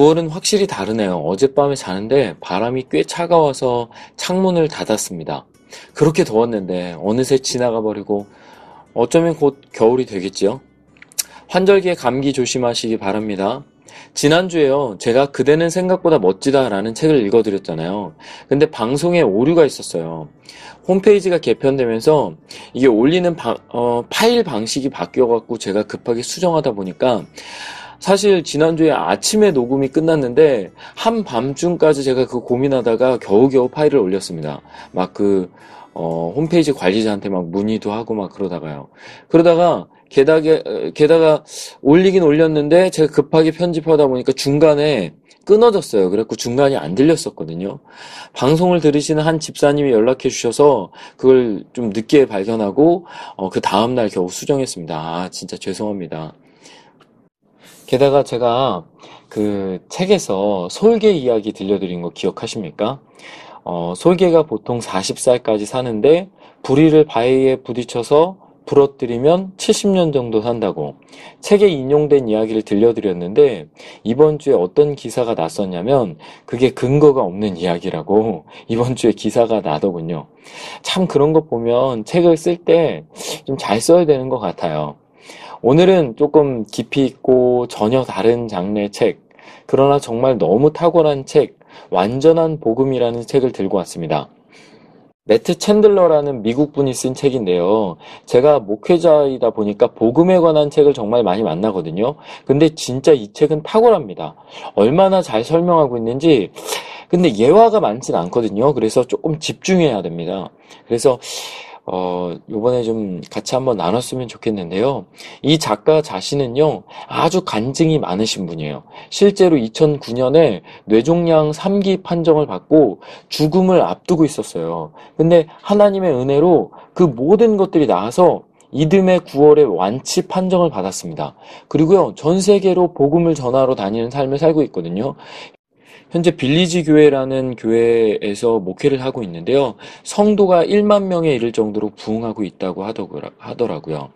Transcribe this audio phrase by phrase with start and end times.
[0.00, 1.18] 9월은 확실히 다르네요.
[1.18, 5.44] 어젯밤에 자는데 바람이 꽤 차가워서 창문을 닫았습니다.
[5.92, 8.26] 그렇게 더웠는데 어느새 지나가 버리고
[8.94, 10.62] 어쩌면 곧 겨울이 되겠지요.
[11.48, 13.62] 환절기에 감기 조심하시기 바랍니다.
[14.14, 14.96] 지난주에요.
[14.98, 18.14] 제가 그대는 생각보다 멋지다라는 책을 읽어드렸잖아요.
[18.48, 20.30] 근데 방송에 오류가 있었어요.
[20.88, 22.36] 홈페이지가 개편되면서
[22.72, 27.26] 이게 올리는 바, 어, 파일 방식이 바뀌어갖고 제가 급하게 수정하다 보니까
[28.00, 34.62] 사실 지난주에 아침에 녹음이 끝났는데 한밤중까지 제가 그 고민하다가 겨우겨우 파일을 올렸습니다.
[34.92, 35.50] 막그
[35.92, 38.88] 어, 홈페이지 관리자한테 막 문의도 하고 막 그러다가요.
[39.28, 40.40] 그러다가 게다가
[40.94, 41.44] 게다가
[41.82, 46.10] 올리긴 올렸는데 제가 급하게 편집하다 보니까 중간에 끊어졌어요.
[46.10, 47.80] 그래갖고 중간이 안 들렸었거든요.
[48.32, 54.28] 방송을 들으시는 한 집사님이 연락해 주셔서 그걸 좀 늦게 발견하고 어, 그 다음 날 겨우
[54.28, 54.96] 수정했습니다.
[54.96, 56.34] 아 진짜 죄송합니다.
[57.90, 58.84] 게다가 제가
[59.28, 63.00] 그 책에서 솔개 이야기 들려드린 거 기억하십니까?
[63.64, 66.28] 어, 솔개가 보통 40살까지 사는데
[66.62, 70.94] 불의를 바위에 부딪혀서 부러뜨리면 70년 정도 산다고
[71.40, 73.66] 책에 인용된 이야기를 들려드렸는데
[74.04, 76.16] 이번 주에 어떤 기사가 났었냐면
[76.46, 80.28] 그게 근거가 없는 이야기라고 이번 주에 기사가 나더군요.
[80.82, 83.02] 참 그런 거 보면 책을 쓸 때
[83.46, 84.99] 좀 잘 써야 되는 것 같아요.
[85.62, 89.20] 오늘은 조금 깊이 있고 전혀 다른 장르의 책,
[89.66, 91.58] 그러나 정말 너무 탁월한 책,
[91.90, 94.30] 완전한 복음이라는 책을 들고 왔습니다.
[95.24, 97.98] 매트 챈들러라는 미국 분이 쓴 책인데요.
[98.24, 102.14] 제가 목회자이다 보니까 복음에 관한 책을 정말 많이 만나거든요.
[102.46, 104.34] 근데 진짜 이 책은 탁월합니다.
[104.74, 106.50] 얼마나 잘 설명하고 있는지,
[107.08, 108.72] 근데 예화가 많진 않거든요.
[108.72, 110.48] 그래서 조금 집중해야 됩니다.
[110.86, 111.18] 그래서
[111.92, 115.06] 어, 요번에 좀 같이 한번 나눴으면 좋겠는데요.
[115.42, 118.84] 이 작가 자신은요, 아주 간증이 많으신 분이에요.
[119.10, 124.92] 실제로 2009년에 뇌종양 3기 판정을 받고 죽음을 앞두고 있었어요.
[125.16, 131.34] 근데 하나님의 은혜로 그 모든 것들이 나와서 이듬해 9월에 완치 판정을 받았습니다.
[131.66, 135.16] 그리고요, 전 세계로 복음을 전하러 다니는 삶을 살고 있거든요.
[136.10, 139.76] 현재 빌리지 교회라는 교회에서 목회를 하고 있는데요.
[140.02, 142.84] 성도가 1만 명에 이를 정도로 부흥하고 있다고
[143.38, 144.10] 하더라고요.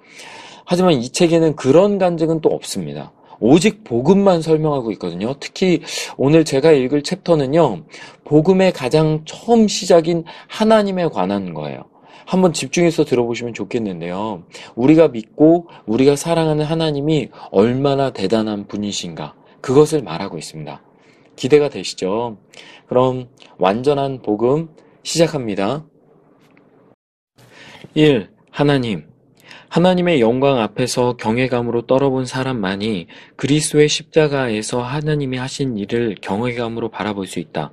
[0.64, 3.12] 하지만 이 책에는 그런 간증은 또 없습니다.
[3.40, 5.34] 오직 복음만 설명하고 있거든요.
[5.38, 5.82] 특히
[6.16, 7.82] 오늘 제가 읽을 챕터는요.
[8.24, 11.84] 복음의 가장 처음 시작인 하나님에 관한 거예요.
[12.26, 14.44] 한번 집중해서 들어보시면 좋겠는데요.
[14.74, 19.34] 우리가 믿고 우리가 사랑하는 하나님이 얼마나 대단한 분이신가.
[19.60, 20.80] 그것을 말하고 있습니다.
[21.36, 22.38] 기대가 되시죠?
[22.86, 23.28] 그럼
[23.58, 24.68] 완전한 복음
[25.02, 25.84] 시작합니다.
[27.94, 28.30] 1.
[28.50, 29.14] 하나님.
[29.68, 37.72] 하나님의 영광 앞에서 경외감으로 떨어본 사람만이 그리스도의 십자가에서 하나님이 하신 일을 경외감으로 바라볼 수 있다.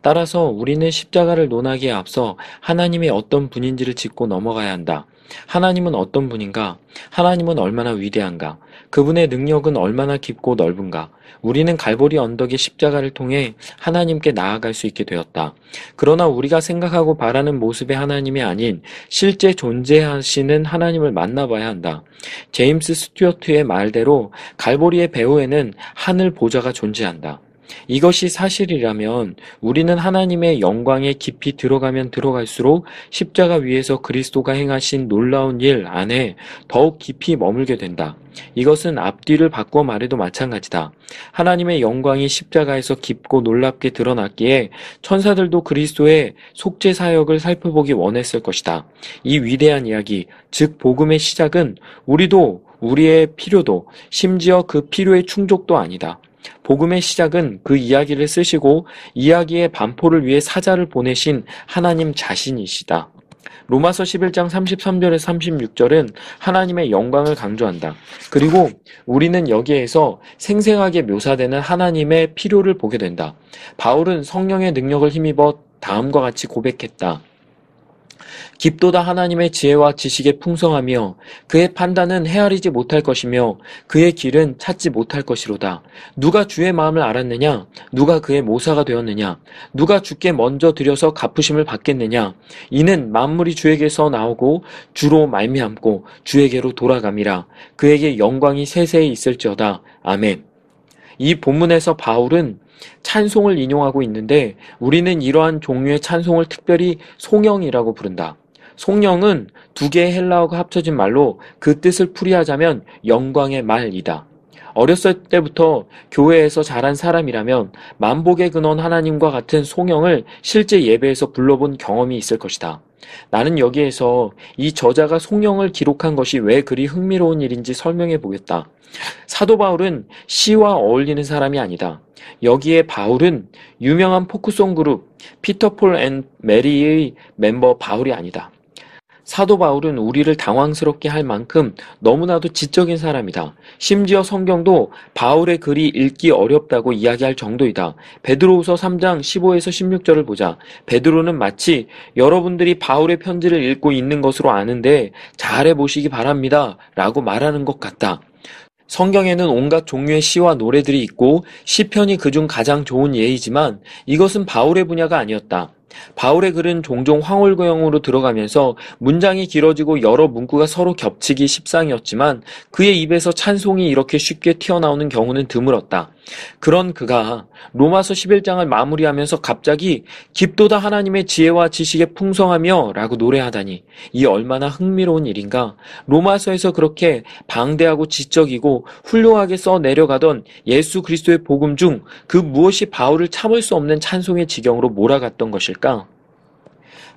[0.00, 5.06] 따라서 우리는 십자가를 논하기에 앞서 하나님이 어떤 분인지를 짚고 넘어가야 한다.
[5.48, 6.78] 하나님은 어떤 분인가?
[7.10, 8.58] 하나님은 얼마나 위대한가?
[8.90, 11.10] 그분의 능력은 얼마나 깊고 넓은가?
[11.42, 15.54] 우리는 갈보리 언덕의 십자가를 통해 하나님께 나아갈 수 있게 되었다.
[15.96, 22.02] 그러나 우리가 생각하고 바라는 모습의 하나님이 아닌 실제 존재하시는 하나님을 만나봐야 한다.
[22.52, 27.40] 제임스 스튜어트의 말대로 갈보리의 배후에는 하늘 보좌가 존재한다.
[27.88, 36.36] 이것이 사실이라면 우리는 하나님의 영광에 깊이 들어가면 들어갈수록 십자가 위에서 그리스도가 행하신 놀라운 일 안에
[36.68, 38.16] 더욱 깊이 머물게 된다.
[38.54, 40.92] 이것은 앞뒤를 바꿔 말해도 마찬가지다.
[41.32, 44.70] 하나님의 영광이 십자가에서 깊고 놀랍게 드러났기에
[45.02, 48.86] 천사들도 그리스도의 속죄 사역을 살펴보기 원했을 것이다.
[49.24, 51.76] 이 위대한 이야기, 즉 복음의 시작은
[52.06, 56.18] 우리도 우리의 필요도 심지어 그 필요의 충족도 아니다.
[56.62, 63.10] 복음의 시작은 그 이야기를 쓰시고 이야기의 반포를 위해 사자를 보내신 하나님 자신이시다.
[63.70, 67.94] 로마서 11장 33절에서 36절은 하나님의 영광을 강조한다.
[68.30, 68.68] 그리고
[69.06, 73.34] 우리는 여기에서 생생하게 묘사되는 하나님의 필요를 보게 된다.
[73.76, 77.22] 바울은 성령의 능력을 힘입어 다음과 같이 고백했다.
[78.60, 81.16] 깊도다 하나님의 지혜와 지식에 풍성하며
[81.46, 85.82] 그의 판단은 헤아리지 못할 것이며 그의 길은 찾지 못할 것이로다.
[86.14, 87.66] 누가 주의 마음을 알았느냐?
[87.90, 89.40] 누가 그의 모사가 되었느냐?
[89.72, 92.34] 누가 주께 먼저 들여서 갚으심을 받겠느냐?
[92.68, 97.46] 이는 만물이 주에게서 나오고 주로 말미암고 주에게로 돌아감이라.
[97.76, 99.80] 그에게 영광이 세세히 있을지어다.
[100.02, 100.44] 아멘.
[101.16, 102.60] 이 본문에서 바울은
[103.02, 108.36] 찬송을 인용하고 있는데 우리는 이러한 종류의 찬송을 특별히 송영이라고 부른다.
[108.80, 114.24] 송영은 두 개의 헬라어가 합쳐진 말로 그 뜻을 풀이하자면 영광의 말이다.
[114.72, 122.38] 어렸을 때부터 교회에서 자란 사람이라면 만복의 근원 하나님과 같은 송영을 실제 예배에서 불러본 경험이 있을
[122.38, 122.80] 것이다.
[123.28, 128.70] 나는 여기에서 이 저자가 송영을 기록한 것이 왜 그리 흥미로운 일인지 설명해 보겠다.
[129.26, 132.00] 사도 바울은 시와 어울리는 사람이 아니다.
[132.42, 133.48] 여기에 바울은
[133.82, 138.50] 유명한 포크송 그룹 피터 폴 앤 메리의 멤버 바울이 아니다.
[139.30, 143.54] 사도 바울은 우리를 당황스럽게 할 만큼 너무나도 지적인 사람이다.
[143.78, 147.94] 심지어 성경도 바울의 글이 읽기 어렵다고 이야기할 정도이다.
[148.24, 149.70] 베드로후서 3장 15에서
[150.02, 150.58] 16절을 보자.
[150.86, 151.86] 베드로는 마치
[152.16, 156.76] 여러분들이 바울의 편지를 읽고 있는 것으로 아는데 잘해 보시기 바랍니다.
[156.96, 158.20] 라고 말하는 것 같다.
[158.88, 165.70] 성경에는 온갖 종류의 시와 노래들이 있고 시편이 그중 가장 좋은 예이지만 이것은 바울의 분야가 아니었다.
[166.14, 173.88] 바울의 글은 종종 황홀구형으로 들어가면서 문장이 길어지고 여러 문구가 서로 겹치기 십상이었지만 그의 입에서 찬송이
[173.88, 176.10] 이렇게 쉽게 튀어나오는 경우는 드물었다.
[176.60, 184.68] 그런 그가 로마서 11장을 마무리하면서 갑자기 깊도다 하나님의 지혜와 지식에 풍성하며 라고 노래하다니 이 얼마나
[184.68, 185.74] 흥미로운 일인가.
[186.06, 193.62] 로마서에서 그렇게 방대하고 지적이고 훌륭하게 써 내려가던 예수 그리스도의 복음 중 그 무엇이 바울을 참을
[193.62, 195.79] 수 없는 찬송의 지경으로 몰아갔던 것일까?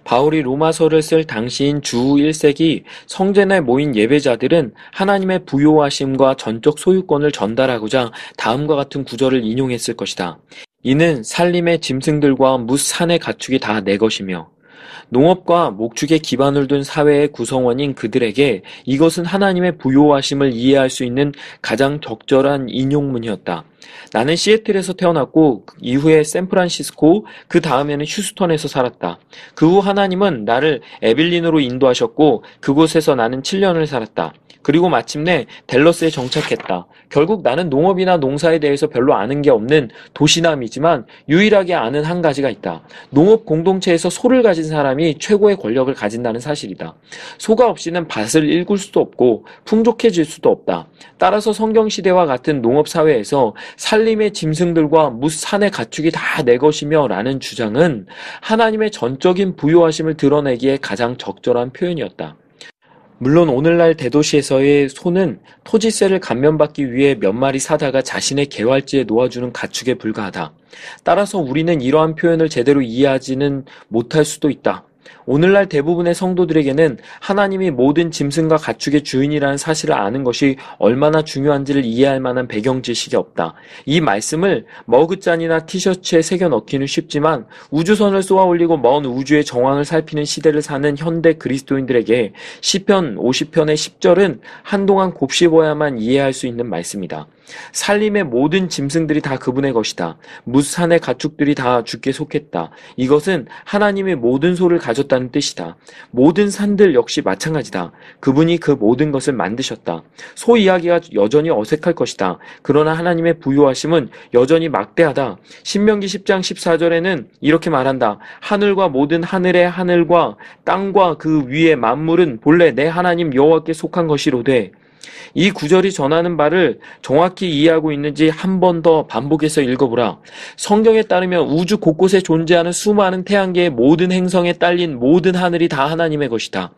[0.03, 8.75] 바울이 로마서를 쓸 당시인 주 1세기 성전에 모인 예배자들은 하나님의 부요하심과 전적 소유권을 전달하고자 다음과
[8.75, 10.39] 같은 구절을 인용했을 것이다.
[10.83, 14.49] 이는 살림의 짐승들과 무산의 가축이 다 내 것이며
[15.09, 21.31] 농업과 목축에 기반을 둔 사회의 구성원인 그들에게 이것은 하나님의 부요하심을 이해할 수 있는
[21.61, 23.63] 가장 적절한 인용문이었다.
[24.13, 29.19] 나는 시애틀에서 태어났고 이후에 샌프란시스코 그 다음에는 휴스턴에서 살았다.
[29.55, 34.33] 그 후 하나님은 나를 에빌린으로 인도하셨고 그곳에서 나는 7년을 살았다.
[34.61, 36.87] 그리고 마침내 델러스에 정착했다.
[37.09, 42.81] 결국 나는 농업이나 농사에 대해서 별로 아는 게 없는 도시남이지만 유일하게 아는 한 가지가 있다.
[43.09, 46.95] 농업 공동체에서 소를 가진 사람이 최고의 권력을 가진다는 사실이다.
[47.37, 50.87] 소가 없이는 밭을 일굴 수도 없고 풍족해질 수도 없다.
[51.17, 58.05] 따라서 성경 시대와 같은 농업 사회에서 살림의 짐승들과 무산의 가축이 다 내 것이며 라는 주장은
[58.41, 62.35] 하나님의 전적인 부요하심을 드러내기에 가장 적절한 표현이었다.
[63.19, 70.53] 물론 오늘날 대도시에서의 소는 토지세를 감면받기 위해 몇 마리 사다가 자신의 개활지에 놓아주는 가축에 불과하다.
[71.03, 74.85] 따라서 우리는 이러한 표현을 제대로 이해하지는 못할 수도 있다.
[75.25, 82.47] 오늘날 대부분의 성도들에게는 하나님이 모든 짐승과 가축의 주인이라는 사실을 아는 것이 얼마나 중요한지를 이해할 만한
[82.47, 83.53] 배경 지식이 없다.
[83.85, 90.61] 이 말씀을 머그잔이나 티셔츠에 새겨 넣기는 쉽지만 우주선을 쏘아 올리고 먼 우주의 정황을 살피는 시대를
[90.61, 97.27] 사는 현대 그리스도인들에게 시편 50편의 10절은 한동안 곱씹어야만 이해할 수 있는 말씀이다.
[97.71, 100.17] 살림의 모든 짐승들이 다 그분의 것이다.
[100.43, 102.71] 무산의 가축들이 다 주께 속했다.
[102.97, 105.75] 이것은 하나님의 모든 소를 가졌다는 뜻이다.
[106.11, 107.91] 모든 산들 역시 마찬가지다.
[108.19, 110.03] 그분이 그 모든 것을 만드셨다.
[110.35, 112.39] 소 이야기가 여전히 어색할 것이다.
[112.61, 115.37] 그러나 하나님의 부유하심은 여전히 막대하다.
[115.63, 118.19] 신명기 10장 14절에는 이렇게 말한다.
[118.41, 124.71] 하늘과 모든 하늘의 하늘과 땅과 그 위의 만물은 본래 내 하나님 여호와께 속한 것이로되
[125.33, 130.17] 이 구절이 전하는 바를 정확히 이해하고 있는지 한 번 더 반복해서 읽어보라.
[130.57, 136.71] 성경에 따르면 우주 곳곳에 존재하는 수많은 태양계의 모든 행성에 딸린 모든 하늘이 다 하나님의 것이다.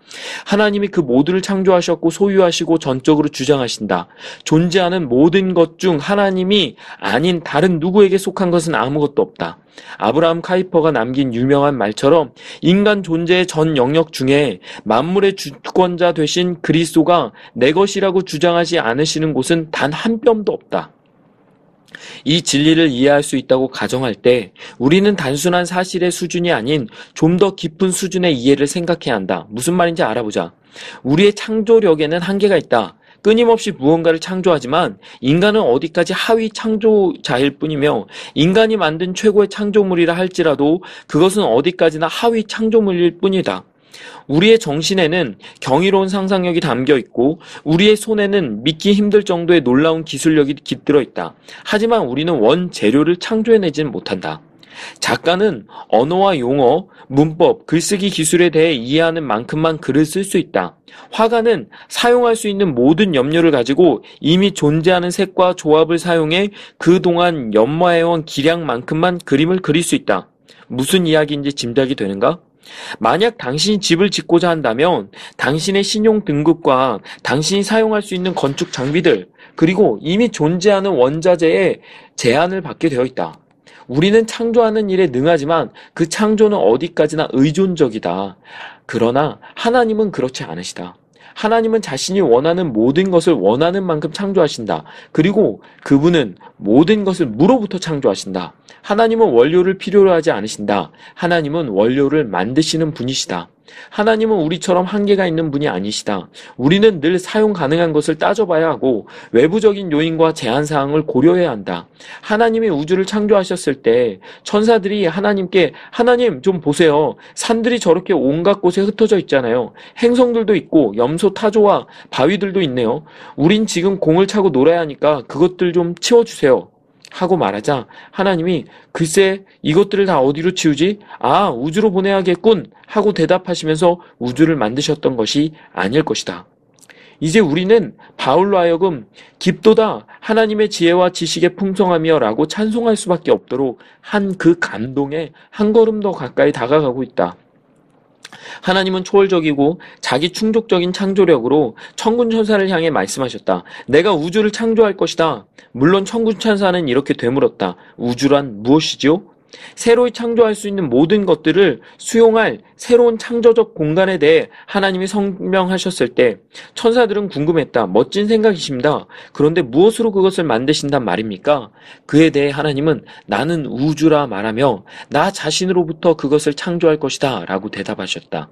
[0.46, 4.08] 하나님이 그 모두를 창조하셨고 소유하시고 전적으로 주장하신다.
[4.44, 9.58] 존재하는 모든 것 중 하나님이 아닌 다른 누구에게 속한 것은 아무것도 없다.
[9.98, 17.74] 아브라함 카이퍼가 남긴 유명한 말처럼 인간 존재의 전 영역 중에 만물의 주권자 되신 그리스도가 내
[17.74, 20.92] 것이라고 주장하지 않으시는 곳은 단 한 뼘도 없다.
[22.26, 27.92] 이 진리를 이해할 수 있다고 가정할 때 우리는 단순한 사실의 수준이 아닌 좀 더 깊은
[27.92, 29.46] 수준의 이해를 생각해야 한다.
[29.50, 30.54] 무슨 말인지 알아보자.
[31.04, 32.96] 우리의 창조력에는 한계가 있다.
[33.22, 38.06] 끊임없이 무언가를 창조하지만 인간은 어디까지 하위 창조자일 뿐이며
[38.36, 43.64] 인간이 만든 최고의 창조물이라 할지라도 그것은 어디까지나 하위 창조물일 뿐이다.
[44.28, 51.36] 우리의 정신에는 경이로운 상상력이 담겨 있고 우리의 손에는 믿기 힘들 정도의 놀라운 기술력이 깃들어 있다.
[51.64, 54.42] 하지만 우리는 원 재료를 창조해내지는 못한다.
[55.00, 60.76] 작가는 언어와 용어, 문법, 글쓰기 기술에 대해 이해하는 만큼만 글을 쓸 수 있다.
[61.12, 69.20] 화가는 사용할 수 있는 모든 염료를 가지고 이미 존재하는 색과 조합을 사용해 그동안 연마해온 기량만큼만
[69.20, 70.30] 그림을 그릴 수 있다.
[70.68, 72.40] 무슨 이야기인지 짐작이 되는가?
[73.00, 80.00] 만약 당신이 집을 짓고자 한다면 당신의 신용 등급과 당신이 사용할 수 있는 건축 장비들, 그리고
[80.02, 81.80] 이미 존재하는 원자재에
[82.16, 83.40] 제한을 받게 되어 있다.
[83.88, 88.38] 우리는 창조하는 일에 능하지만 그 창조는 어디까지나 의존적이다.
[88.86, 90.96] 그러나 하나님은 그렇지 않으시다.
[91.36, 94.84] 하나님은 자신이 원하는 모든 것을 원하는 만큼 창조하신다.
[95.12, 98.54] 그리고 그분은 모든 것을 무로부터 창조하신다.
[98.82, 100.92] 하나님은 원료를 필요로 하지 않으신다.
[101.14, 103.50] 하나님은 원료를 만드시는 분이시다.
[103.90, 106.30] 하나님은 우리처럼 한계가 있는 분이 아니시다.
[106.58, 111.88] 우리는 늘 사용 가능한 것을 따져봐야 하고 외부적인 요인과 제한 사항을 고려해야 한다.
[112.22, 117.16] 하나님이 우주를 창조하셨을 때 천사들이 하나님께 하나님 좀 보세요.
[117.34, 119.74] 산들이 저렇게 온갖 곳에 흩어져 있잖아요.
[119.98, 123.04] 행성들도 있고 염소 타조와 바위들도 있네요.
[123.36, 126.75] 우린 지금 공을 차고 놀아야 하니까 그것들 좀 치워주세요.
[127.16, 131.00] 하고 말하자 하나님이 글쎄 이것들을 다 어디로 치우지?
[131.20, 136.46] 아, 우주로 보내야겠군 하고 대답하시면서 우주를 만드셨던 것이 아닐 것이다.
[137.22, 139.08] 이제 우리는 바울로 하여금
[139.40, 146.12] 깊도다 하나님의 지혜와 지식의 풍성함이여 라고 찬송할 수밖에 없도록 한 그 감동에 한 걸음 더
[146.12, 147.38] 가까이 다가가고 있다.
[148.62, 153.64] 하나님은 초월적이고 자기 충족적인 창조력으로 천군 천사를 향해 말씀하셨다.
[153.88, 155.46] 내가 우주를 창조할 것이다.
[155.72, 157.76] 물론 천군 천사는 이렇게 되물었다.
[157.98, 159.35] 우주란 무엇이지요?
[159.76, 166.38] 새로이 창조할 수 있는 모든 것들을 수용할 새로운 창조적 공간에 대해 하나님이 설명하셨을 때
[166.76, 167.88] 천사들은 궁금했다.
[167.88, 169.08] 멋진 생각이십니다.
[169.34, 171.70] 그런데 무엇으로 그것을 만드신단 말입니까?
[172.06, 178.50] 그에 대해 하나님은 나는 우주라 말하며 나 자신으로부터 그것을 창조할 것이다 라고 대답하셨다.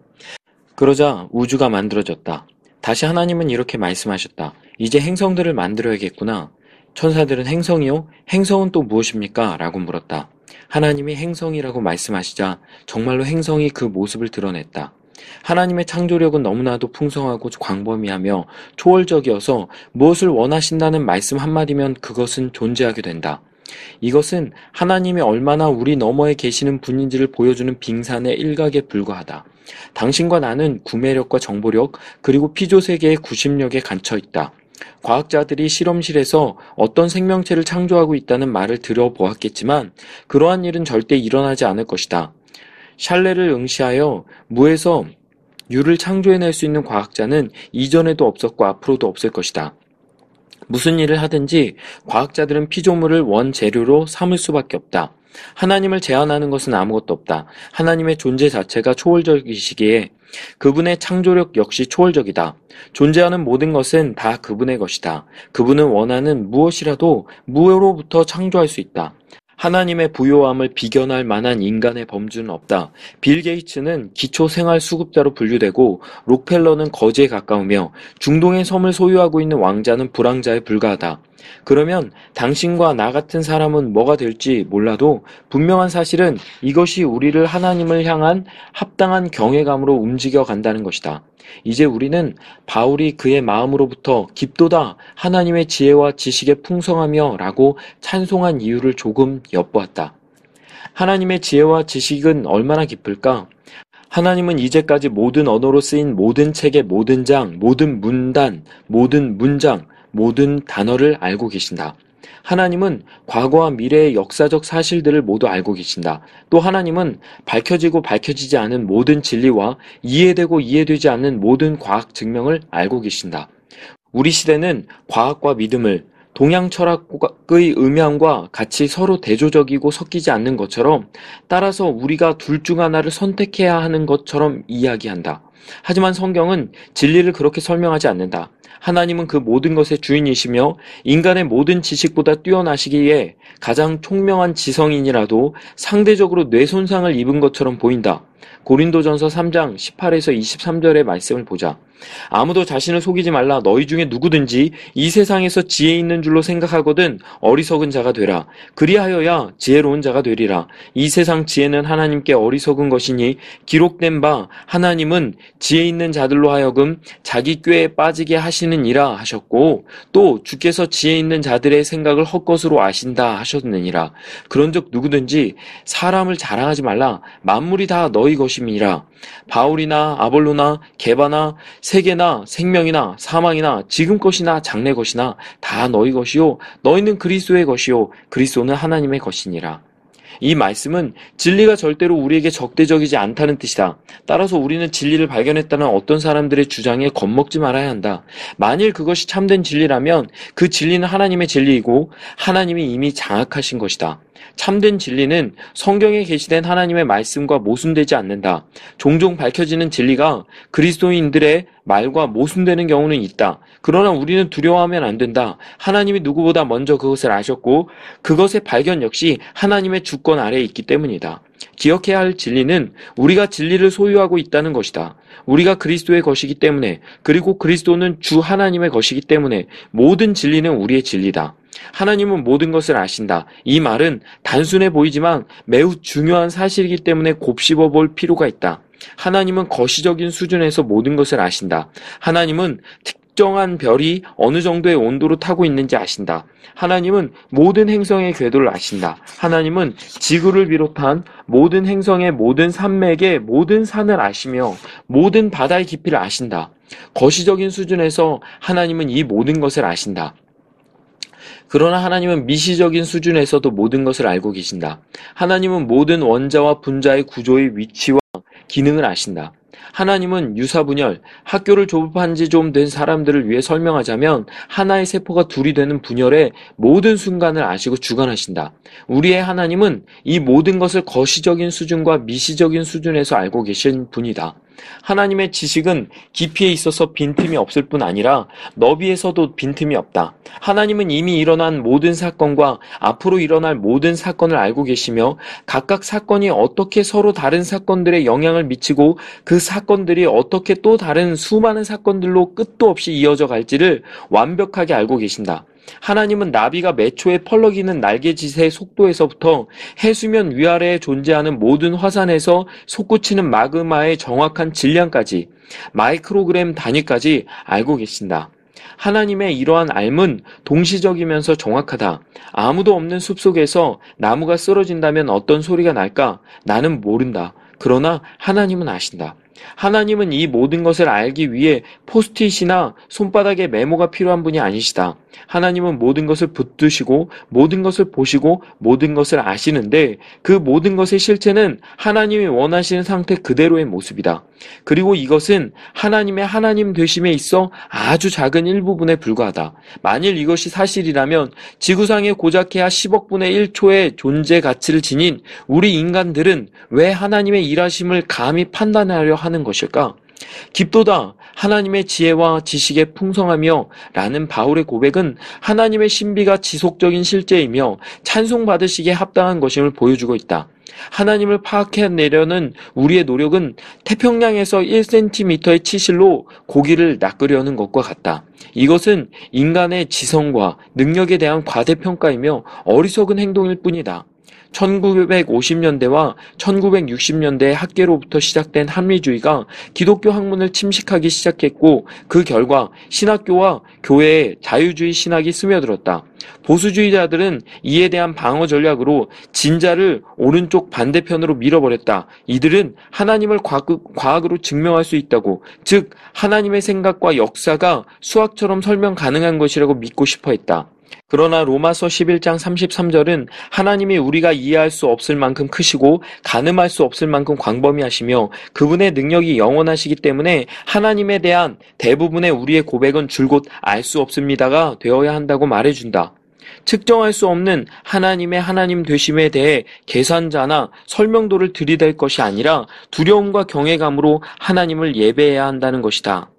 [0.75, 2.47] 그러자 우주가 만들어졌다.
[2.81, 4.53] 다시 하나님은 이렇게 말씀하셨다.
[4.77, 6.51] 이제 행성들을 만들어야겠구나.
[6.93, 8.07] 천사들은 행성이요?
[8.29, 9.57] 행성은 또 무엇입니까?
[9.57, 10.29] 라고 물었다.
[10.69, 14.93] 하나님이 행성이라고 말씀하시자 정말로 행성이 그 모습을 드러냈다.
[15.43, 18.45] 하나님의 창조력은 너무나도 풍성하고 광범위하며
[18.75, 23.41] 초월적이어서 무엇을 원하신다는 말씀 한마디면 그것은 존재하게 된다.
[24.01, 29.45] 이것은 하나님이 얼마나 우리 너머에 계시는 분인지를 보여주는 빙산의 일각에 불과하다.
[29.93, 34.51] 당신과 나는 구매력과 정보력, 그리고 피조세계의 구심력에 갇혀 있다.
[35.01, 39.91] 과학자들이 실험실에서 어떤 생명체를 창조하고 있다는 말을 들어보았겠지만
[40.27, 42.33] 그러한 일은 절대 일어나지 않을 것이다.
[42.97, 45.05] 샬레를 응시하여 무에서
[45.71, 49.75] 유를 창조해낼 수 있는 과학자는 이전에도 없었고 앞으로도 없을 것이다.
[50.67, 51.75] 무슨 일을 하든지
[52.07, 55.13] 과학자들은 피조물을 원재료로 삼을 수밖에 없다.
[55.55, 57.45] 하나님을 제한하는 것은 아무것도 없다.
[57.71, 60.09] 하나님의 존재 자체가 초월적이시기에
[60.57, 62.55] 그분의 창조력 역시 초월적이다.
[62.93, 65.25] 존재하는 모든 것은 다 그분의 것이다.
[65.51, 69.13] 그분은 원하는 무엇이라도 무로부터 창조할 수 있다.
[69.55, 72.91] 하나님의 부요함을 비견할 만한 인간의 범주는 없다.
[73.21, 80.61] 빌 게이츠는 기초 생활 수급자로 분류되고 록펠러는 거지에 가까우며 중동의 섬을 소유하고 있는 왕자는 불황자에
[80.61, 81.21] 불과하다.
[81.63, 89.29] 그러면 당신과 나 같은 사람은 뭐가 될지 몰라도 분명한 사실은 이것이 우리를 하나님을 향한 합당한
[89.31, 91.23] 경외감으로 움직여 간다는 것이다.
[91.63, 92.35] 이제 우리는
[92.65, 100.15] 바울이 그의 마음으로부터 깊도다 하나님의 지혜와 지식의 풍성하며 라고 찬송한 이유를 조금 엿보았다.
[100.93, 103.47] 하나님의 지혜와 지식은 얼마나 깊을까?
[104.09, 111.17] 하나님은 이제까지 모든 언어로 쓰인 모든 책의 모든 장, 모든 문단, 모든 문장, 모든 단어를
[111.19, 111.95] 알고 계신다.
[112.43, 116.21] 하나님은 과거와 미래의 역사적 사실들을 모두 알고 계신다.
[116.49, 123.49] 또 하나님은 밝혀지고 밝혀지지 않은 모든 진리와 이해되고 이해되지 않는 모든 과학 증명을 알고 계신다.
[124.11, 131.07] 우리 시대는 과학과 믿음을 동양 철학의 음향과 같이 서로 대조적이고 섞이지 않는 것처럼
[131.47, 135.43] 따라서 우리가 둘 중 하나를 선택해야 하는 것처럼 이야기한다.
[135.83, 138.51] 하지만 성경은 진리를 그렇게 설명하지 않는다.
[138.79, 147.15] 하나님은 그 모든 것의 주인이시며 인간의 모든 지식보다 뛰어나시기에 가장 총명한 지성인이라도 상대적으로 뇌 손상을
[147.15, 148.23] 입은 것처럼 보인다.
[148.63, 151.77] 고린도전서 3장 18에서 23절의 말씀을 보자.
[152.29, 153.61] 아무도 자신을 속이지 말라.
[153.63, 158.45] 너희 중에 누구든지 이 세상에서 지혜 있는 줄로 생각하거든 어리석은 자가 되라.
[158.75, 160.67] 그리하여야 지혜로운 자가 되리라.
[160.93, 167.89] 이 세상 지혜는 하나님께 어리석은 것이니 기록된 바 하나님은 지혜 있는 자들로 하여금 자기 꾀에
[167.95, 174.11] 빠지게 하시느니라 하셨고 또 주께서 지혜 있는 자들의 생각을 헛것으로 아신다 하셨느니라.
[174.49, 175.55] 그런즉 누구든지
[175.85, 177.21] 사람을 자랑하지 말라.
[177.41, 179.05] 만물이 다 너희 것임이라.
[179.47, 181.55] 바울이나 아볼로나 게바나
[181.93, 189.19] 세계나 생명이나 사망이나 지금 것이나 장래 것이나 다 너희 것이요 너희는 그리스도의 것이요 그리스도는 하나님의
[189.19, 189.79] 것이니라.
[190.39, 193.99] 이 말씀은 진리가 절대로 우리에게 적대적이지 않다는 뜻이다.
[194.25, 198.23] 따라서 우리는 진리를 발견했다는 어떤 사람들의 주장에 겁먹지 말아야 한다.
[198.57, 204.19] 만일 그것이 참된 진리라면 그 진리는 하나님의 진리이고 하나님이 이미 장악하신 것이다.
[204.55, 208.65] 참된 진리는 성경에 게시된 하나님의 말씀과 모순되지 않는다.
[208.97, 213.59] 종종 밝혀지는 진리가 그리스도인들의 말과 모순되는 경우는 있다.
[213.81, 215.57] 그러나 우리는 두려워하면 안 된다.
[215.77, 217.89] 하나님이 누구보다 먼저 그것을 아셨고
[218.21, 221.41] 그것의 발견 역시 하나님의 주권 아래에 있기 때문이다.
[221.75, 225.15] 기억해야 할 진리는 우리가 진리를 소유하고 있다는 것이다.
[225.45, 231.55] 우리가 그리스도의 것이기 때문에 그리고 그리스도는 주 하나님의 것이기 때문에 모든 진리는 우리의 진리다.
[231.93, 233.45] 하나님은 모든 것을 아신다.
[233.63, 238.81] 이 말은 단순해 보이지만 매우 중요한 사실이기 때문에 곱씹어 볼 필요가 있다.
[239.17, 241.89] 하나님은 거시적인 수준에서 모든 것을 아신다.
[242.19, 246.45] 하나님은 특정한 별이 어느 정도의 온도로 타고 있는지 아신다.
[246.75, 249.17] 하나님은 모든 행성의 궤도를 아신다.
[249.39, 254.75] 하나님은 지구를 비롯한 모든 행성의 모든 산맥의 모든 산을 아시며
[255.07, 256.71] 모든 바다의 깊이를 아신다.
[257.13, 260.35] 거시적인 수준에서 하나님은 이 모든 것을 아신다.
[261.73, 265.01] 그러나 하나님은 미시적인 수준에서도 모든 것을 알고 계신다.
[265.33, 268.19] 하나님은 모든 원자와 분자의 구조의 위치와
[268.67, 269.53] 기능을 아신다.
[269.91, 276.51] 하나님은 유사분열, 학교를 졸업한 지 좀 된 사람들을 위해 설명하자면 하나의 세포가 둘이 되는 분열의
[276.75, 278.73] 모든 순간을 아시고 주관하신다.
[279.07, 284.53] 우리의 하나님은 이 모든 것을 거시적인 수준과 미시적인 수준에서 알고 계신 분이다.
[285.01, 290.35] 하나님의 지식은 깊이에 있어서 빈틈이 없을 뿐 아니라 너비에서도 빈틈이 없다.
[290.61, 297.33] 하나님은 이미 일어난 모든 사건과 앞으로 일어날 모든 사건을 알고 계시며 각각 사건이 어떻게 서로
[297.33, 304.03] 다른 사건들에 영향을 미치고 그 사건들이 어떻게 또 다른 수많은 사건들로 끝도 없이 이어져 갈지를
[304.29, 305.65] 완벽하게 알고 계신다.
[305.99, 309.67] 하나님은 나비가 매초에 펄럭이는 날개짓의 속도에서부터
[310.03, 315.49] 해수면 위아래에 존재하는 모든 화산에서 솟구치는 마그마의 정확한 질량까지
[315.93, 318.49] 마이크로그램 단위까지 알고 계신다.
[318.97, 322.21] 하나님의 이러한 알은 동시적이면서 정확하다.
[322.51, 326.39] 아무도 없는 숲속에서 나무가 쓰러진다면 어떤 소리가 날까?
[326.63, 327.53] 나는 모른다.
[327.79, 329.35] 그러나 하나님은 아신다.
[329.75, 335.15] 하나님은 이 모든 것을 알기 위해 포스트잇이나 손바닥에 메모가 필요한 분이 아니시다.
[335.47, 342.47] 하나님은 모든 것을 붙드시고 모든 것을 보시고 모든 것을 아시는데 그 모든 것의 실체는 하나님이
[342.47, 344.43] 원하시는 상태 그대로의 모습이다.
[344.83, 349.73] 그리고 이것은 하나님의 하나님 되심에 있어 아주 작은 일부분에 불과하다.
[350.01, 357.67] 만일 이것이 사실이라면 지구상에 고작해야 10억 분의 1초의 존재 가치를 지닌 우리 인간들은 왜 하나님의
[357.67, 360.15] 일하심을 감히 판단하려 하는 것일까?
[360.73, 369.91] 깊도다 하나님의 지혜와 지식의 풍성하며 라는 바울의 고백은 하나님의 신비가 지속적인 실제이며 찬송받으시기에 합당한 것임을
[369.91, 370.67] 보여주고 있다.
[371.11, 378.45] 하나님을 파악해내려는 우리의 노력은 태평양에서 1cm의 치실로 고기를 낚으려는 것과 같다.
[378.73, 384.25] 이것은 인간의 지성과 능력에 대한 과대평가이며 어리석은 행동일 뿐이다.
[384.73, 395.51] 1950년대와 1960년대 학계로부터 시작된 합리주의가 기독교 학문을 침식하기 시작했고 그 결과 신학교와 교회에 자유주의 신학이
[395.51, 396.23] 스며들었다.
[396.63, 402.27] 보수주의자들은 이에 대한 방어 전략으로 진자를 오른쪽 반대편으로 밀어버렸다.
[402.47, 403.59] 이들은 하나님을
[404.15, 410.89] 과학으로 증명할 수 있다고, 즉 하나님의 생각과 역사가 수학처럼 설명 가능한 것이라고 믿고 싶어 했다.
[411.33, 417.55] 그러나 로마서 11장 33절은 하나님이 우리가 이해할 수 없을 만큼 크시고 가늠할 수 없을 만큼
[417.55, 425.33] 광범위하시며 그분의 능력이 영원하시기 때문에 하나님에 대한 대부분의 우리의 고백은 줄곧 알 수 없습니다가 되어야
[425.33, 426.33] 한다고 말해준다.
[426.85, 435.15] 측정할 수 없는 하나님의 하나님 되심에 대해 계산자나 설명도를 들이댈 것이 아니라 두려움과 경외감으로 하나님을
[435.15, 436.51] 예배해야 한다는 것이다.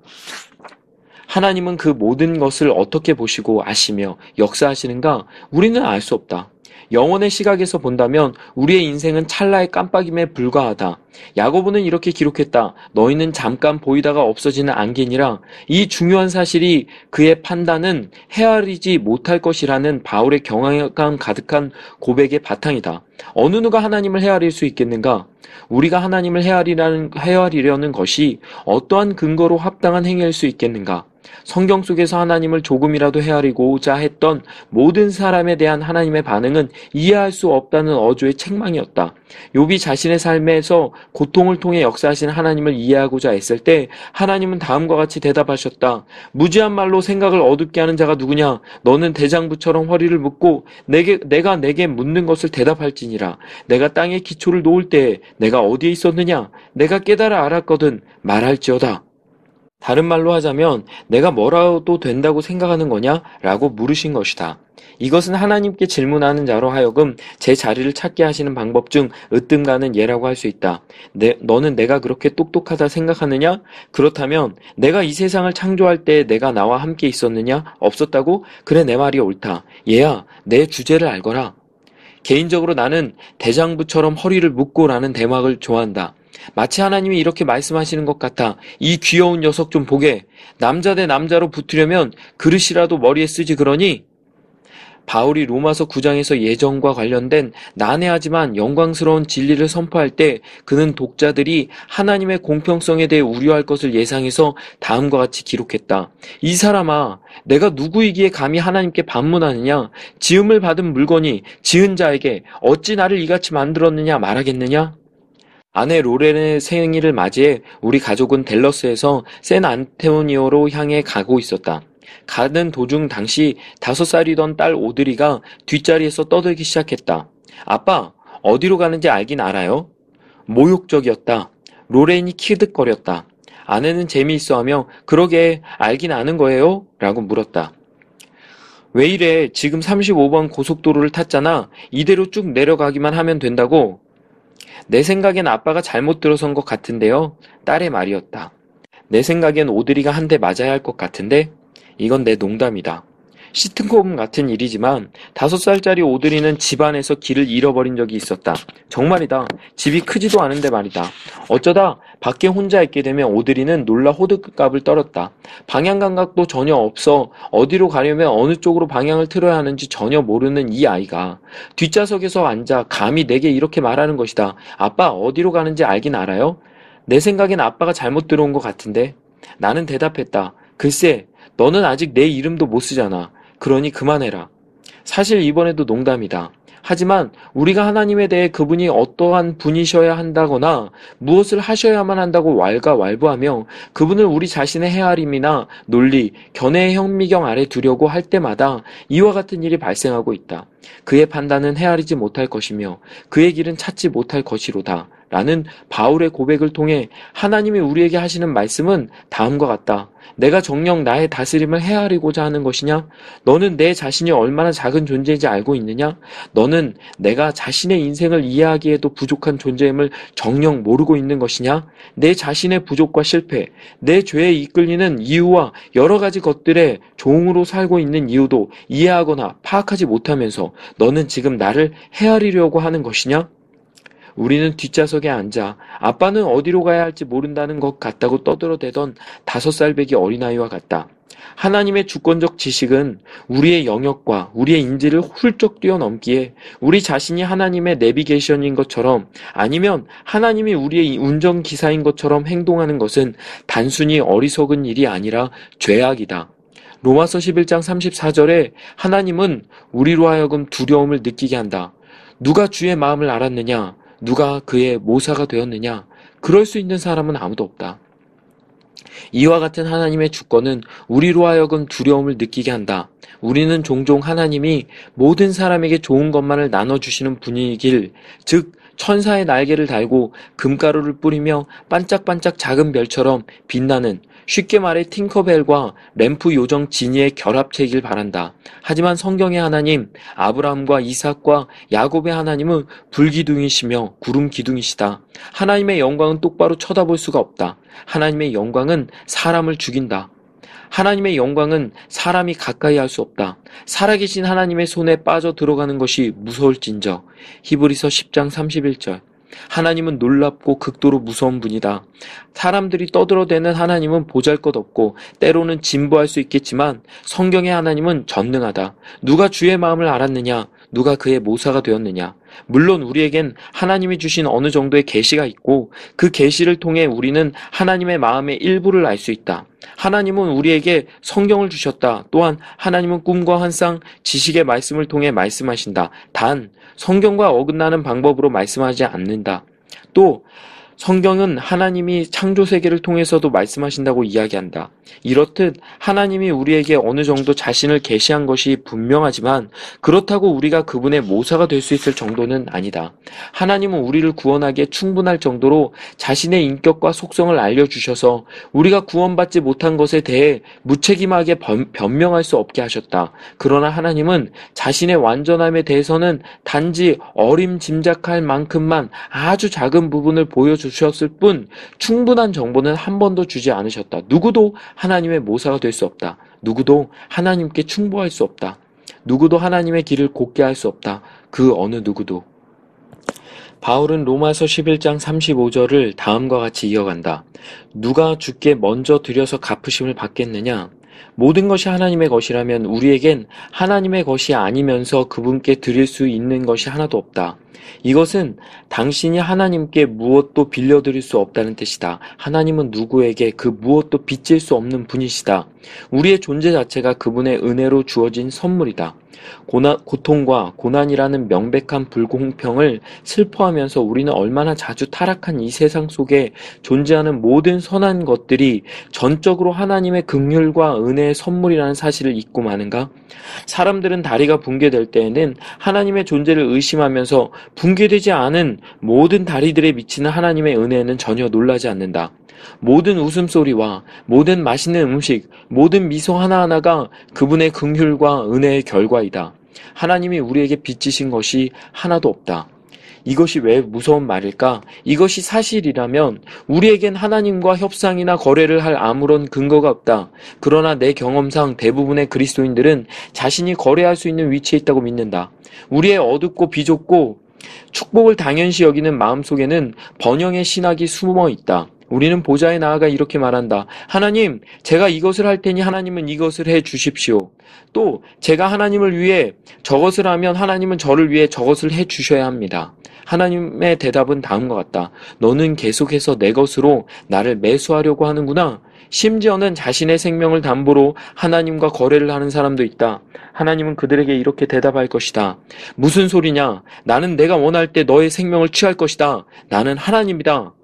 [1.35, 5.27] 하나님은 그 모든 것을 어떻게 보시고 아시며 역사하시는가?
[5.51, 6.51] 우리는 알 수 없다.
[6.93, 10.97] 영혼의 시각에서 본다면 우리의 인생은 찰나의 깜빡임에 불과하다.
[11.37, 12.75] 야고보는 이렇게 기록했다.
[12.93, 15.41] 너희는 잠깐 보이다가 없어지는 안개니라.
[15.67, 23.03] 이 중요한 사실이 그의 판단은 헤아리지 못할 것이라는 바울의 경외감 가득한 고백의 바탕이다.
[23.35, 25.27] 어느 누가 하나님을 헤아릴 수 있겠는가?
[25.69, 31.07] 우리가 하나님을 헤아리라는, 헤아리려는 것이 어떠한 근거로 합당한 행위일 수 있겠는가?
[31.45, 38.35] 성경 속에서 하나님을 조금이라도 헤아리고자 했던 모든 사람에 대한 하나님의 반응은 이해할 수 없다는 어조의
[38.35, 39.15] 책망이었다.
[39.55, 46.05] 욥이 자신의 삶에서 고통을 통해 역사하신 하나님을 이해하고자 했을 때 하나님은 다음과 같이 대답하셨다.
[46.33, 48.61] 무지한 말로 생각을 어둡게 하는 자가 누구냐?
[48.83, 53.39] 너는 대장부처럼 허리를 묶고 내게 내가 내게 묻는 것을 대답할지니라.
[53.67, 56.51] 내가 땅에 기초를 놓을 때에 내가 어디에 있었느냐?
[56.73, 59.04] 내가 깨달아 알았거든 말할지어다.
[59.85, 63.23] 다른 말로 하자면 내가 뭐라도 된다고 생각하는 거냐?
[63.43, 64.59] 라고 물으신 것이다.
[64.99, 70.37] 이것은 하나님께 질문하는 자로 하여금 제 자리를 찾게 하시는 방법 중 으뜸 가는 예라고 할
[70.37, 70.81] 수 있다.
[71.13, 73.61] 내, 너는 내가 그렇게 똑똑하다 생각하느냐?
[73.91, 77.75] 그렇다면 내가 이 세상을 창조할 때 내가 나와 함께 있었느냐?
[77.79, 78.47] 없었다고?
[78.65, 79.65] 그래 내 말이 옳다.
[79.87, 81.55] 얘야 내 주제를 알거라.
[82.23, 86.15] 개인적으로 나는 대장부처럼 허리를 묶고 라는 대막을 좋아한다.
[86.55, 88.57] 마치 하나님이 이렇게 말씀하시는 것 같아.
[88.79, 90.25] 이 귀여운 녀석 좀 보게.
[90.59, 94.05] 남자 대 남자로 붙으려면 그릇이라도 머리에 쓰지 그러니?
[95.07, 103.21] 바울이 로마서 9장에서 예정과 관련된 난해하지만 영광스러운 진리를 선포할 때 그는 독자들이 하나님의 공평성에 대해
[103.21, 106.11] 우려할 것을 예상해서 다음과 같이 기록했다.
[106.41, 109.91] 이 사람아, 내가 누구이기에 감히 하나님께 반문하느냐?
[110.21, 114.95] 지음을 받은 물건이 지은 자에게 어찌 나를 이같이 만들었느냐 말하겠느냐?
[115.77, 121.83] 아내 로렌의 생일을 맞이해 우리 가족은 델러스에서 샌 안테오니오로 향해 가고 있었다.
[122.29, 127.29] 가는 도중 당시 다섯 살이던 딸 오드리가 뒷자리에서 떠들기 시작했다.
[127.65, 129.91] 아빠, 어디로 가는지 알긴 알아요?
[130.47, 131.51] 모욕적이었다.
[131.89, 133.27] 로렌이 키득거렸다.
[133.67, 136.87] 아내는 재미있어 하며, 그러게, 알긴 아는 거예요?
[137.01, 137.73] 라고 물었다.
[138.93, 139.49] 왜 이래?
[139.49, 141.69] 지금 35번 고속도로를 탔잖아.
[141.91, 144.04] 이대로 쭉 내려가기만 하면 된다고.
[144.87, 147.37] 내 생각엔 아빠가 잘못 들어선 것 같은데요.
[147.65, 148.53] 딸의 말이었다.
[149.09, 151.51] 내 생각엔 오드리가 한 대 맞아야 할 것 같은데
[151.99, 153.05] 이건 내 농담이다.
[153.55, 158.53] 시트콤 같은 일이지만 다섯 살짜리 오드리는 집안에서 길을 잃어버린 적이 있었다.
[158.89, 159.47] 정말이다.
[159.77, 161.05] 집이 크지도 않은데 말이다.
[161.49, 165.31] 어쩌다 밖에 혼자 있게 되면 오드리는 놀라 호들갑을 떨었다.
[165.69, 171.39] 방향 감각도 전혀 없어 어디로 가려면 어느 쪽으로 방향을 틀어야 하는지 전혀 모르는 이 아이가
[171.77, 174.57] 뒷좌석에서 앉아 감히 내게 이렇게 말하는 것이다.
[174.77, 176.59] 아빠 어디로 가는지 알긴 알아요?
[177.07, 179.15] 내 생각엔 아빠가 잘못 들어온 것 같은데.
[179.59, 180.55] 나는 대답했다.
[180.77, 183.31] 글쎄, 너는 아직 내 이름도 못 쓰잖아.
[183.65, 184.51] 그러니 그만해라.
[185.05, 186.53] 사실 이번에도 농담이다.
[186.83, 194.91] 하지만 우리가 하나님에 대해 그분이 어떠한 분이셔야 한다거나 무엇을 하셔야만 한다고 왈가왈부하며 그분을 우리 자신의
[194.91, 200.67] 헤아림이나 논리, 견해의 현미경 아래 두려고 할 때마다 이와 같은 일이 발생하고 있다.
[201.05, 202.99] 그의 판단은 헤아리지 못할 것이며
[203.31, 205.09] 그의 길은 찾지 못할 것이로다.
[205.35, 210.09] 라는 바울의 고백을 통해 하나님이 우리에게 하시는 말씀은 다음과 같다.
[210.37, 213.09] 내가 정녕 나의 다스림을 헤아리고자 하는 것이냐?
[213.43, 216.19] 너는 내 자신이 얼마나 작은 존재인지 알고 있느냐?
[216.53, 221.85] 너는 내가 자신의 인생을 이해하기에도 부족한 존재임을 정녕 모르고 있는 것이냐?
[222.15, 223.67] 내 자신의 부족과 실패,
[223.99, 231.27] 내 죄에 이끌리는 이유와 여러 가지 것들의 종으로 살고 있는 이유도 이해하거나 파악하지 못하면서 너는
[231.27, 233.49] 지금 나를 헤아리려고 하는 것이냐?
[234.37, 241.09] 우리는 뒷좌석에 앉아 아빠는 어디로 가야 할지 모른다는 것 같다고 떠들어대던 다섯 살배기 어린아이와 같다.
[241.57, 250.07] 하나님의 주권적 지식은 우리의 영역과 우리의 인지를 훌쩍 뛰어넘기에 우리 자신이 하나님의 내비게이션인 것처럼 아니면
[250.25, 253.35] 하나님이 우리의 운전기사인 것처럼 행동하는 것은
[253.67, 256.51] 단순히 어리석은 일이 아니라 죄악이다.
[257.03, 261.93] 로마서 11장 34절에 하나님은 우리로 하여금 두려움을 느끼게 한다.
[262.41, 263.95] 누가 주의 마음을 알았느냐?
[264.25, 266.07] 누가 그의 모사가 되었느냐?
[266.41, 267.99] 그럴 수 있는 사람은 아무도 없다.
[269.33, 273.09] 이와 같은 하나님의 주권은 우리로 하여금 두려움을 느끼게 한다.
[273.41, 278.13] 우리는 종종 하나님이 모든 사람에게 좋은 것만을 나눠주시는 분이길,
[278.45, 286.91] 즉, 천사의 날개를 달고 금가루를 뿌리며 반짝반짝 작은 별처럼 빛나는 쉽게 말해 팅커벨과 램프 요정
[286.91, 288.55] 지니의 결합체이길 바란다.
[288.83, 295.23] 하지만 성경의 하나님, 아브라함과 이삭과 야곱의 하나님은 불기둥이시며 구름 기둥이시다.
[295.53, 297.79] 하나님의 영광은 똑바로 쳐다볼 수가 없다.
[298.07, 300.31] 하나님의 영광은 사람을 죽인다.
[300.91, 303.59] 하나님의 영광은 사람이 가까이 할 수 없다.
[303.87, 307.25] 살아계신 하나님의 손에 빠져 들어가는 것이 무서울진저.
[307.65, 309.21] 히브리서 10장 31절.
[309.69, 312.05] 하나님은 놀랍고 극도로 무서운 분이다.
[312.55, 318.95] 사람들이 떠들어대는 하나님은 보잘 것 없고 때로는 진보할 수 있겠지만 성경의 하나님은 전능하다.
[319.23, 320.69] 누가 주의 마음을 알았느냐?
[320.93, 322.35] 누가 그의 모사가 되었느냐?
[322.67, 329.05] 물론 우리에겐 하나님이 주신 어느 정도의 계시가 있고 그 계시를 통해 우리는 하나님의 마음의 일부를
[329.07, 329.67] 알 수 있다.
[329.97, 332.25] 하나님은 우리에게 성경을 주셨다.
[332.31, 336.11] 또한 하나님은 꿈과 환상, 지식의 말씀을 통해 말씀하신다.
[336.33, 339.65] 단 성경과 어긋나는 방법으로 말씀하지 않는다.
[340.13, 340.45] 또
[340.97, 344.91] 성경은 하나님이 창조 세계를 통해서도 말씀하신다고 이야기한다.
[345.23, 351.93] 이렇듯 하나님이 우리에게 어느 정도 자신을 계시한 것이 분명하지만 그렇다고 우리가 그분의 모사가 될 수
[351.93, 353.13] 있을 정도는 아니다.
[353.53, 361.57] 하나님은 우리를 구원하기에 충분할 정도로 자신의 인격과 속성을 알려주셔서 우리가 구원받지 못한 것에 대해 무책임하게
[361.93, 363.33] 변명할 수 없게 하셨다.
[363.59, 371.69] 그러나 하나님은 자신의 완전함에 대해서는 단지 어림짐작할 만큼만 아주 작은 부분을 보여주 셨을 뿐
[371.99, 374.23] 충분한 정보는 한 번도 주지 않으셨다.
[374.29, 376.39] 누구도 하나님의 모사가 될 수 없다.
[376.63, 378.79] 누구도 하나님께 충보할 수 없다.
[379.25, 381.23] 누구도 하나님의 길을 곱게 할 수 없다.
[381.51, 382.45] 그 어느 누구도.
[383.81, 387.45] 바울은 로마서 11장 35절을 다음과 같이 이어간다.
[387.93, 390.91] 누가 주께 먼저 들여서 갚으심을 받겠느냐?
[391.35, 397.57] 모든 것이 하나님의 것이라면 우리에겐 하나님의 것이 아니면서 그분께 드릴 수 있는 것이 하나도 없다.
[398.03, 398.57] 이것은
[398.89, 402.21] 당신이 하나님께 무엇도 빌려드릴 수 없다는 뜻이다.
[402.37, 405.67] 하나님은 누구에게 그 무엇도 빚질 수 없는 분이시다.
[406.11, 409.15] 우리의 존재 자체가 그분의 은혜로 주어진 선물이다.
[409.67, 417.81] 고난, 고통과 고난이라는 명백한 불공평을 슬퍼하면서 우리는 얼마나 자주 타락한 이 세상 속에 존재하는 모든
[417.81, 423.11] 선한 것들이 전적으로 하나님의 극률과 은혜의 선물이라는 사실을 잊고 마는가?
[423.67, 431.49] 사람들은 다리가 붕괴될 때에는 하나님의 존재를 의심하면서 붕괴되지 않은 모든 다리들에 미치는 하나님의 은혜에는 전혀
[431.49, 432.33] 놀라지 않는다.
[432.81, 439.55] 모든 웃음소리와 모든 맛있는 음식, 모든 미소 하나하나가 그분의 긍휼과 은혜의 결과 이다.
[439.95, 442.69] 하나님이 우리에게 빚지신 것이 하나도 없다.
[443.25, 444.83] 이것이 왜 무서운 말일까?
[445.05, 450.31] 이것이 사실이라면 우리에겐 하나님과 협상이나 거래를 할 아무런 근거가 없다.
[450.61, 455.51] 그러나 내 경험상 대부분의 그리스도인들은 자신이 거래할 수 있는 위치에 있다고 믿는다.
[455.89, 457.39] 우리의 어둡고 비좁고
[457.93, 461.89] 축복을 당연시 여기는 마음 속에는 번영의 신학이 숨어 있다.
[462.15, 463.87] 우리는 보좌에 나아가 이렇게 말한다.
[464.07, 467.51] 하나님, 제가 이것을 할 테니 하나님은 이것을 해 주십시오.
[467.93, 472.95] 또, 제가 하나님을 위해 저것을 하면 하나님은 저를 위해 저것을 해 주셔야 합니다.
[473.27, 475.11] 하나님의 대답은 다음과 같다.
[475.39, 478.81] 너는 계속해서 내 것으로 나를 매수하려고 하는구나.
[479.11, 483.23] 심지어는 자신의 생명을 담보로 하나님과 거래를 하는 사람도 있다.
[483.53, 485.59] 하나님은 그들에게 이렇게 대답할 것이다.
[485.97, 486.83] 무슨 소리냐?
[487.05, 489.47] 나는 내가 원할 때 너의 생명을 취할 것이다.
[489.69, 490.75] 나는 하나님이다.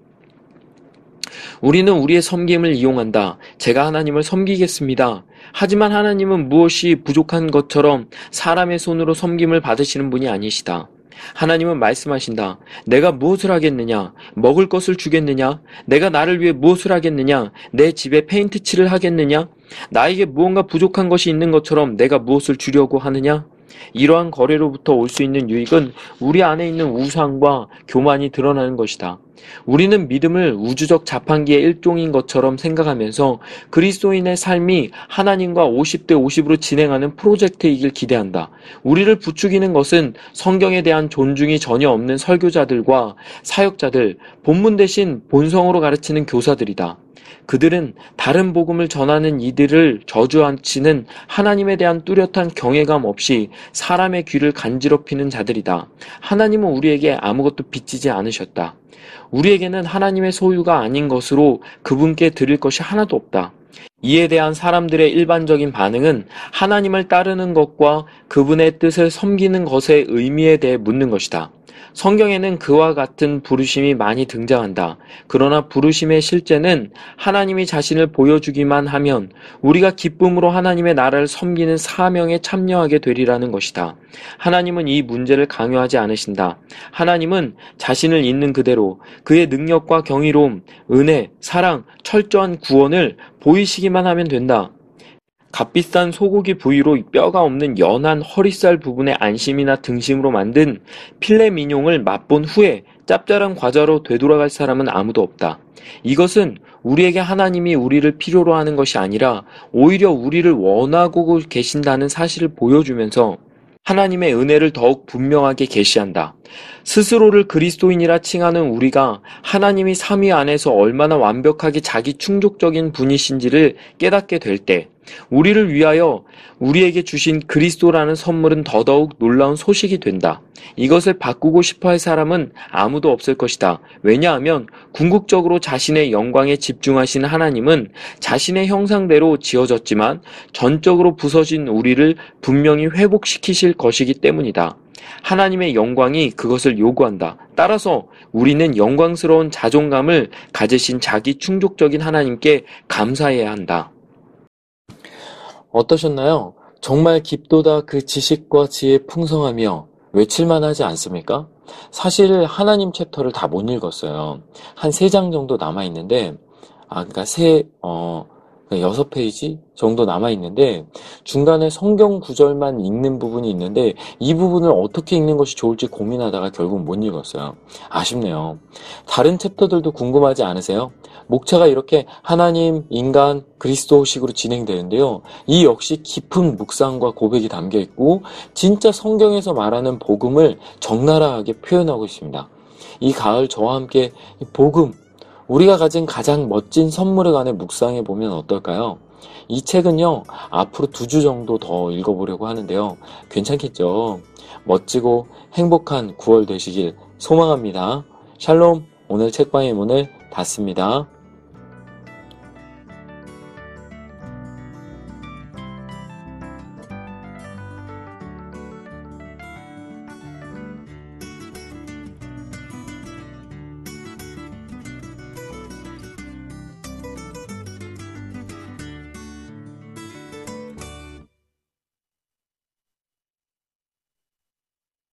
[1.60, 3.38] 우리는 우리의 섬김을 이용한다.
[3.58, 5.24] 제가 하나님을 섬기겠습니다.
[5.52, 10.88] 하지만 하나님은 무엇이 부족한 것처럼 사람의 손으로 섬김을 받으시는 분이 아니시다.
[11.34, 12.58] 하나님은 말씀하신다.
[12.86, 14.14] 내가 무엇을 하겠느냐?
[14.34, 15.60] 먹을 것을 주겠느냐?
[15.84, 17.52] 내가 나를 위해 무엇을 하겠느냐?
[17.72, 19.48] 내 집에 페인트 칠을 하겠느냐?
[19.90, 23.44] 나에게 무언가 부족한 것이 있는 것처럼 내가 무엇을 주려고 하느냐?
[23.92, 29.18] 이러한 거래로부터 올 수 있는 유익은 우리 안에 있는 우상과 교만이 드러나는 것이다.
[29.66, 33.38] 우리는 믿음을 우주적 자판기의 일종인 것처럼 생각하면서
[33.70, 38.50] 그리스도인의 삶이 하나님과 50대 50으로 진행하는 프로젝트이길 기대한다.
[38.82, 46.98] 우리를 부추기는 것은 성경에 대한 존중이 전혀 없는 설교자들과 사역자들, 본문 대신 본성으로 가르치는 교사들이다.
[47.46, 55.88] 그들은 다른 복음을 전하는 이들을 저주한치는 하나님에 대한 뚜렷한 경외감 없이 사람의 귀를 간지럽히는 자들이다.
[56.20, 58.76] 하나님은 우리에게 아무것도 빚지지 않으셨다.
[59.30, 63.52] 우리에게는 하나님의 소유가 아닌 것으로 그분께 드릴 것이 하나도 없다.
[64.02, 71.10] 이에 대한 사람들의 일반적인 반응은 하나님을 따르는 것과 그분의 뜻을 섬기는 것의 의미에 대해 묻는
[71.10, 71.50] 것이다.
[71.92, 74.96] 성경에는 그와 같은 부르심이 많이 등장한다.
[75.26, 83.50] 그러나 부르심의 실제는 하나님이 자신을 보여주기만 하면 우리가 기쁨으로 하나님의 나라를 섬기는 사명에 참여하게 되리라는
[83.52, 83.96] 것이다.
[84.38, 86.58] 하나님은 이 문제를 강요하지 않으신다.
[86.90, 90.62] 하나님은 자신을 있는 그대로 그의 능력과 경이로움,
[90.92, 94.70] 은혜, 사랑, 철저한 구원을 보이시기만 하면 된다.
[95.52, 100.80] 값비싼 소고기 부위로 뼈가 없는 연한 허리살 부분의 안심이나 등심으로 만든
[101.18, 105.58] 필레 민용을 맛본 후에 짭짤한 과자로 되돌아갈 사람은 아무도 없다.
[106.02, 113.38] 이것은 우리에게 하나님이 우리를 필요로 하는 것이 아니라 오히려 우리를 원하고 계신다는 사실을 보여주면서
[113.84, 116.34] 하나님의 은혜를 더욱 분명하게 계시한다.
[116.84, 124.88] 스스로를 그리스도인이라 칭하는 우리가 하나님이 삼위 안에서 얼마나 완벽하게 자기 충족적인 분이신지를 깨닫게 될 때,
[125.30, 126.24] 우리를 위하여
[126.58, 130.42] 우리에게 주신 그리스도라는 선물은 더더욱 놀라운 소식이 된다.
[130.76, 133.80] 이것을 바꾸고 싶어 할 사람은 아무도 없을 것이다.
[134.02, 140.20] 왜냐하면 궁극적으로 자신의 영광에 집중하신 하나님은 자신의 형상대로 지어졌지만
[140.52, 144.76] 전적으로 부서진 우리를 분명히 회복시키실 것이기 때문이다.
[145.22, 147.36] 하나님의 영광이 그것을 요구한다.
[147.54, 153.90] 따라서 우리는 영광스러운 자존감을 가지신 자기 충족적인 하나님께 감사해야 한다.
[155.72, 156.54] 어떠셨나요?
[156.80, 161.48] 정말 깊도다 그 지식과 지혜 풍성하며 외칠만 하지 않습니까?
[161.90, 164.40] 사실 하나님 챕터를 다 못 읽었어요.
[164.74, 166.36] 한 세 장 정도 남아 있는데,
[166.88, 168.39] 아, 그니까 세, 어, 그
[168.72, 170.86] 여섯 페이지 정도 남아 있는데
[171.24, 177.02] 중간에 성경 구절만 읽는 부분이 있는데 이 부분을 어떻게 읽는 것이 좋을지 고민하다가 결국 못
[177.02, 177.56] 읽었어요.
[177.88, 178.58] 아쉽네요.
[179.06, 180.92] 다른 챕터들도 궁금하지 않으세요?
[181.26, 185.22] 목차가 이렇게 하나님, 인간, 그리스도식으로 진행되는데요.
[185.46, 188.22] 이 역시 깊은 묵상과 고백이 담겨 있고
[188.54, 192.48] 진짜 성경에서 말하는 복음을 적나라하게 표현하고 있습니다.
[193.00, 194.12] 이 가을 저와 함께
[194.52, 194.92] 복음,
[195.50, 198.98] 우리가 가진 가장 멋진 선물에 관해 묵상해 보면 어떨까요?
[199.48, 202.96] 이 책은요, 앞으로 두 주 정도 더 읽어보려고 하는데요.
[203.30, 204.20] 괜찮겠죠?
[204.62, 208.04] 멋지고 행복한 9월 되시길 소망합니다.
[208.38, 211.08] 샬롬, 오늘 책방의 문을 닫습니다.